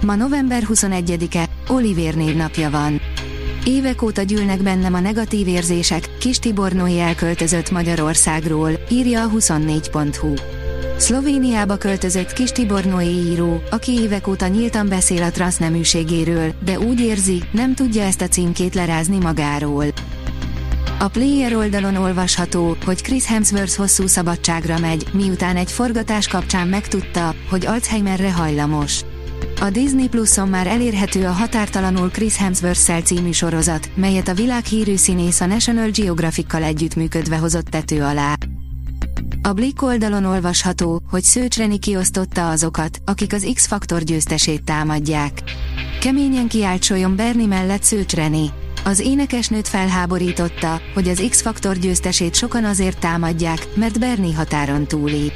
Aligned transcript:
Ma 0.00 0.14
november 0.14 0.62
21-e, 0.68 1.48
Olivér 1.68 2.14
névnapja 2.14 2.70
van. 2.70 3.00
Évek 3.64 4.02
óta 4.02 4.22
gyűlnek 4.22 4.62
bennem 4.62 4.94
a 4.94 5.00
negatív 5.00 5.48
érzések, 5.48 6.08
Kis 6.18 6.38
Tibor 6.38 6.72
Noé 6.72 7.00
elköltözött 7.00 7.70
Magyarországról, 7.70 8.70
írja 8.90 9.22
a 9.22 9.30
24.hu. 9.30 10.34
Szlovéniába 10.96 11.76
költözött 11.76 12.32
Kis 12.32 12.50
Tibor 12.50 12.84
Noé 12.84 13.10
író, 13.10 13.62
aki 13.70 13.92
évek 13.92 14.26
óta 14.26 14.46
nyíltan 14.46 14.88
beszél 14.88 15.22
a 15.22 15.30
transzneműségéről, 15.30 16.52
de 16.64 16.78
úgy 16.78 17.00
érzi, 17.00 17.42
nem 17.52 17.74
tudja 17.74 18.02
ezt 18.02 18.20
a 18.20 18.28
címkét 18.28 18.74
lerázni 18.74 19.18
magáról. 19.18 19.84
A 20.98 21.08
Player 21.08 21.54
oldalon 21.56 21.96
olvasható, 21.96 22.76
hogy 22.84 23.02
Chris 23.02 23.26
Hemsworth 23.26 23.76
hosszú 23.76 24.06
szabadságra 24.06 24.78
megy, 24.78 25.06
miután 25.12 25.56
egy 25.56 25.72
forgatás 25.72 26.28
kapcsán 26.28 26.68
megtudta, 26.68 27.34
hogy 27.50 27.66
Alzheimerre 27.66 28.32
hajlamos. 28.32 29.04
A 29.60 29.70
Disney 29.70 30.08
Pluson 30.08 30.48
már 30.48 30.66
elérhető 30.66 31.26
a 31.26 31.30
Határtalanul 31.30 32.08
Chris 32.08 32.36
hemsworth 32.36 33.02
című 33.02 33.30
sorozat, 33.30 33.90
melyet 33.94 34.28
a 34.28 34.34
világhírű 34.34 34.96
színész 34.96 35.40
a 35.40 35.46
National 35.46 35.90
Geographic-kal 35.90 36.62
együttműködve 36.62 37.36
hozott 37.36 37.66
tető 37.66 38.02
alá. 38.02 38.34
A 39.42 39.52
Blick 39.52 39.82
oldalon 39.82 40.24
olvasható, 40.24 41.02
hogy 41.10 41.22
Szőcs 41.22 41.56
Reni 41.56 41.78
kiosztotta 41.78 42.48
azokat, 42.48 42.98
akik 43.04 43.32
az 43.32 43.50
X-faktor 43.54 44.02
győztesét 44.02 44.64
támadják. 44.64 45.42
Keményen 46.00 46.48
kiállt 46.48 46.82
Solyon 46.82 47.16
Berni 47.16 47.46
mellett 47.46 47.82
Szőcs 47.82 48.14
Reni. 48.14 48.50
Az 48.84 49.00
énekesnőt 49.00 49.68
felháborította, 49.68 50.80
hogy 50.94 51.08
az 51.08 51.22
X-faktor 51.28 51.76
győztesét 51.76 52.34
sokan 52.34 52.64
azért 52.64 52.98
támadják, 52.98 53.68
mert 53.74 53.98
Berni 53.98 54.32
határon 54.32 54.86
túli. 54.86 55.32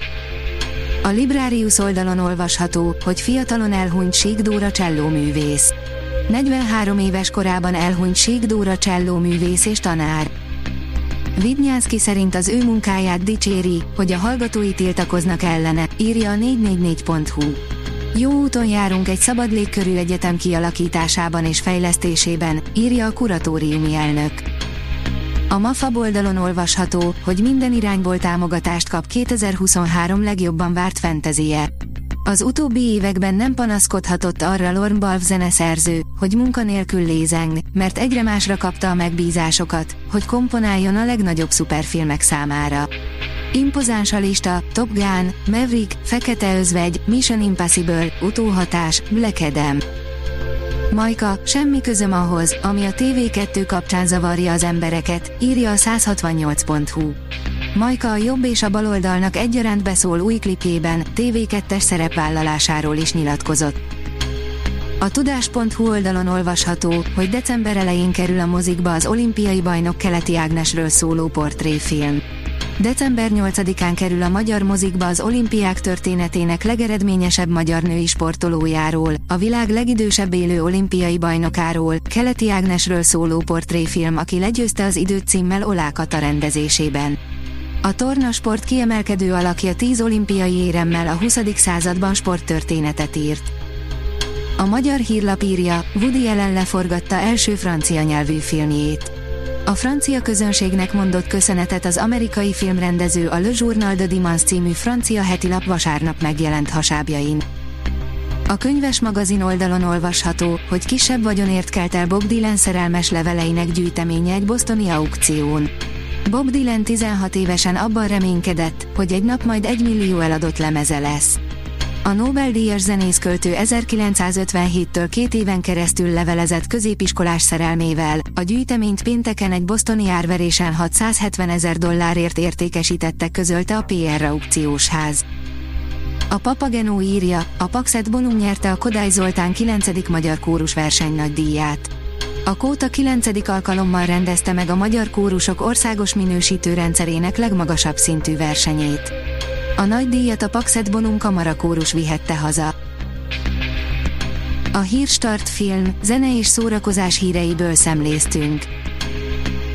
A 1.05 1.09
Librarius 1.09 1.79
oldalon 1.79 2.19
olvasható, 2.19 2.97
hogy 3.05 3.21
fiatalon 3.21 3.73
elhunyt 3.73 4.15
Sík 4.15 4.39
Dóra 4.39 4.71
művész. 5.09 5.73
43 6.29 6.99
éves 6.99 7.31
korában 7.31 7.75
elhunyt 7.75 8.17
Sík 8.17 8.41
Dóra 8.41 8.75
művész 9.19 9.67
és 9.67 9.79
tanár. 9.79 10.31
Vidnyánszki 11.41 11.99
szerint 11.99 12.35
az 12.35 12.49
ő 12.49 12.65
munkáját 12.65 13.23
dicséri, 13.23 13.83
hogy 13.97 14.13
a 14.13 14.19
hallgatói 14.19 14.73
tiltakoznak 14.73 15.43
ellene, 15.43 15.89
írja 15.97 16.31
a 16.31 16.35
444.hu. 16.35 17.53
Jó 18.17 18.31
úton 18.31 18.67
járunk 18.67 19.09
egy 19.09 19.19
szabad 19.19 19.53
légkörű 19.53 19.97
egyetem 19.97 20.37
kialakításában 20.37 21.45
és 21.45 21.61
fejlesztésében, 21.61 22.63
írja 22.75 23.07
a 23.07 23.13
kuratóriumi 23.13 23.95
elnök. 23.95 24.33
A 25.53 25.59
MAFA 25.59 25.91
oldalon 25.95 26.37
olvasható, 26.37 27.15
hogy 27.25 27.43
minden 27.43 27.73
irányból 27.73 28.19
támogatást 28.19 28.89
kap 28.89 29.07
2023 29.07 30.23
legjobban 30.23 30.73
várt 30.73 30.99
fentezie. 30.99 31.69
Az 32.25 32.43
utóbbi 32.43 32.81
években 32.81 33.35
nem 33.35 33.55
panaszkodhatott 33.55 34.43
arra 34.43 34.73
Lorne 34.73 34.99
Balf 34.99 35.23
zeneszerző, 35.23 36.01
hogy 36.19 36.35
munkanélkül 36.37 37.05
lézeng, 37.05 37.59
mert 37.73 37.99
egyre 37.99 38.23
másra 38.23 38.57
kapta 38.57 38.91
a 38.91 38.95
megbízásokat, 38.95 39.97
hogy 40.11 40.27
komponáljon 40.27 40.97
a 40.97 41.05
legnagyobb 41.05 41.51
szuperfilmek 41.51 42.21
számára. 42.21 42.89
Impozáns 43.53 44.13
a 44.13 44.19
lista, 44.19 44.63
Top 44.73 44.93
Gun, 44.93 45.35
Maverick, 45.47 45.97
Fekete 46.03 46.59
Özvegy, 46.59 47.01
Mission 47.07 47.43
Impossible, 47.43 48.07
Utóhatás, 48.23 49.03
Black 49.11 49.41
Adam. 49.41 49.79
Majka, 50.95 51.39
semmi 51.45 51.81
közöm 51.81 52.13
ahhoz, 52.13 52.57
ami 52.63 52.85
a 52.85 52.93
TV2 52.93 53.65
kapcsán 53.67 54.07
zavarja 54.07 54.53
az 54.53 54.63
embereket, 54.63 55.33
írja 55.41 55.71
a 55.71 55.75
168.hu. 55.75 57.13
Majka 57.75 58.11
a 58.11 58.17
jobb 58.17 58.45
és 58.45 58.63
a 58.63 58.69
baloldalnak 58.69 59.37
egyaránt 59.37 59.83
beszól 59.83 60.21
új 60.21 60.37
klipjében, 60.37 61.03
TV2-es 61.17 61.81
szerepvállalásáról 61.81 62.97
is 62.97 63.13
nyilatkozott. 63.13 63.77
A 65.01 65.11
tudás.hu 65.11 65.89
oldalon 65.89 66.27
olvasható, 66.27 67.05
hogy 67.15 67.29
december 67.29 67.77
elején 67.77 68.13
kerül 68.13 68.41
a 68.41 68.47
mozikba 68.47 68.93
az 68.93 69.07
olimpiai 69.07 69.61
bajnok 69.61 69.97
keleti 69.97 70.37
Ágnesről 70.37 70.89
szóló 70.89 71.29
portréfilm. 71.29 72.23
December 72.79 73.31
8-án 73.35 73.93
kerül 73.95 74.23
a 74.23 74.29
magyar 74.29 74.63
mozikba 74.63 75.07
az 75.07 75.21
olimpiák 75.21 75.81
történetének 75.81 76.63
legeredményesebb 76.63 77.49
magyar 77.49 77.83
női 77.83 78.07
sportolójáról, 78.07 79.15
a 79.27 79.37
világ 79.37 79.69
legidősebb 79.69 80.35
élő 80.35 80.63
olimpiai 80.63 81.19
bajnokáról, 81.19 81.97
Keleti 82.15 82.51
Ágnesről 82.51 83.03
szóló 83.03 83.43
portréfilm, 83.47 84.17
aki 84.17 84.39
legyőzte 84.39 84.85
az 84.85 84.97
időt 84.97 85.27
címmel 85.27 85.63
Olákata 85.63 86.19
rendezésében. 86.19 87.19
A 87.83 87.95
tornasport 87.95 88.65
kiemelkedő 88.65 89.33
alakja 89.33 89.75
10 89.75 90.01
olimpiai 90.01 90.55
éremmel 90.55 91.09
a 91.09 91.15
20. 91.15 91.39
században 91.55 92.15
sporttörténetet 92.15 93.17
írt. 93.17 93.53
A 94.59 94.67
magyar 94.67 94.99
hírlap 94.99 95.43
írja, 95.43 95.85
Woody 95.95 96.27
Allen 96.27 96.53
leforgatta 96.53 97.15
első 97.15 97.55
francia 97.55 98.03
nyelvű 98.03 98.37
filmjét. 98.37 99.22
A 99.65 99.75
francia 99.75 100.23
közönségnek 100.23 100.93
mondott 100.93 101.27
köszönetet 101.27 101.85
az 101.85 101.97
amerikai 101.97 102.53
filmrendező 102.53 103.29
a 103.29 103.39
Le 103.39 103.49
Journal 103.53 103.95
de 103.95 104.07
Dimanche 104.07 104.47
című 104.47 104.71
francia 104.71 105.23
heti 105.23 105.49
lap 105.49 105.65
vasárnap 105.65 106.23
megjelent 106.23 106.71
hasábjain. 106.71 107.43
A 108.49 108.57
könyves 108.57 109.01
magazin 109.01 109.43
oldalon 109.43 109.83
olvasható, 109.83 110.59
hogy 110.69 110.87
kisebb 110.87 111.23
vagyonért 111.23 111.69
kelt 111.69 111.95
el 111.95 112.07
Bob 112.07 112.27
Dylan 112.27 112.57
szerelmes 112.57 113.11
leveleinek 113.11 113.71
gyűjteménye 113.71 114.35
egy 114.35 114.45
bostoni 114.45 114.89
aukción. 114.89 115.69
Bob 116.31 116.51
Dylan 116.51 116.83
16 116.83 117.35
évesen 117.35 117.77
abban 117.77 118.07
reménykedett, 118.07 118.87
hogy 118.97 119.13
egy 119.13 119.23
nap 119.23 119.45
majd 119.45 119.65
egy 119.65 119.83
millió 119.83 120.21
eladott 120.21 120.59
lemeze 120.59 120.99
lesz. 120.99 121.39
A 122.05 122.13
Nobel-díjas 122.13 122.81
zenészköltő 122.81 123.55
1957-től 123.57 125.07
két 125.11 125.35
éven 125.35 125.61
keresztül 125.61 126.11
levelezett 126.11 126.67
középiskolás 126.67 127.43
szerelmével, 127.43 128.19
a 128.35 128.43
gyűjteményt 128.43 129.03
pénteken 129.03 129.53
egy 129.53 129.65
bosztoni 129.65 130.09
árverésen 130.09 130.75
670 130.75 131.49
ezer 131.49 131.77
dollárért 131.77 132.39
értékesítette 132.39 133.29
közölte 133.29 133.77
a 133.77 133.83
PR 133.83 134.25
aukciós 134.25 134.89
ház. 134.89 135.25
A 136.31 136.37
Papagenó 136.37 137.01
írja, 137.01 137.45
a 137.59 137.67
Paxet 137.67 138.11
Bonum 138.11 138.37
nyerte 138.37 138.71
a 138.71 138.77
Kodály 138.77 139.11
Zoltán 139.11 139.53
9. 139.53 140.09
Magyar 140.09 140.39
Kórus 140.39 140.75
verseny 140.75 141.15
nagy 141.15 141.33
díját. 141.33 141.89
A 142.45 142.57
Kóta 142.57 142.89
9. 142.89 143.49
alkalommal 143.49 144.05
rendezte 144.05 144.53
meg 144.53 144.71
a 144.71 144.77
magyar 144.77 145.11
kórusok 145.11 145.61
országos 145.61 146.15
minősítő 146.15 146.75
rendszerének 146.75 147.37
legmagasabb 147.37 147.97
szintű 147.97 148.37
versenyét. 148.37 149.22
A 149.77 149.85
nagy 149.85 150.09
díjat 150.09 150.43
a 150.43 150.49
Paxet 150.49 150.91
Bonum 150.91 151.19
kamarakórus 151.19 151.93
vihette 151.93 152.37
haza. 152.37 152.75
A 154.73 154.79
Hírstart 154.79 155.49
film, 155.49 155.97
zene 156.03 156.37
és 156.37 156.47
szórakozás 156.47 157.19
híreiből 157.19 157.75
szemléztünk. 157.75 158.63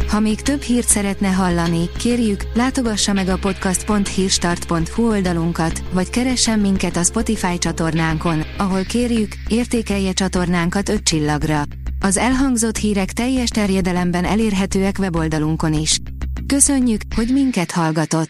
Ha 0.09 0.19
még 0.19 0.41
több 0.41 0.61
hírt 0.61 0.87
szeretne 0.87 1.27
hallani, 1.27 1.89
kérjük, 1.97 2.41
látogassa 2.53 3.13
meg 3.13 3.27
a 3.27 3.37
podcast.hírstart.hu 3.37 5.07
oldalunkat, 5.07 5.83
vagy 5.91 6.09
keressen 6.09 6.59
minket 6.59 6.97
a 6.97 7.03
Spotify 7.03 7.57
csatornánkon, 7.57 8.43
ahol 8.57 8.83
kérjük, 8.83 9.35
értékelje 9.47 10.11
csatornánkat 10.11 10.89
5 10.89 11.03
csillagra. 11.03 11.63
Az 11.99 12.17
elhangzott 12.17 12.77
hírek 12.77 13.11
teljes 13.11 13.49
terjedelemben 13.49 14.25
elérhetőek 14.25 14.95
weboldalunkon 14.99 15.73
is. 15.73 15.99
Köszönjük, 16.47 17.01
hogy 17.15 17.29
minket 17.33 17.71
hallgatott! 17.71 18.29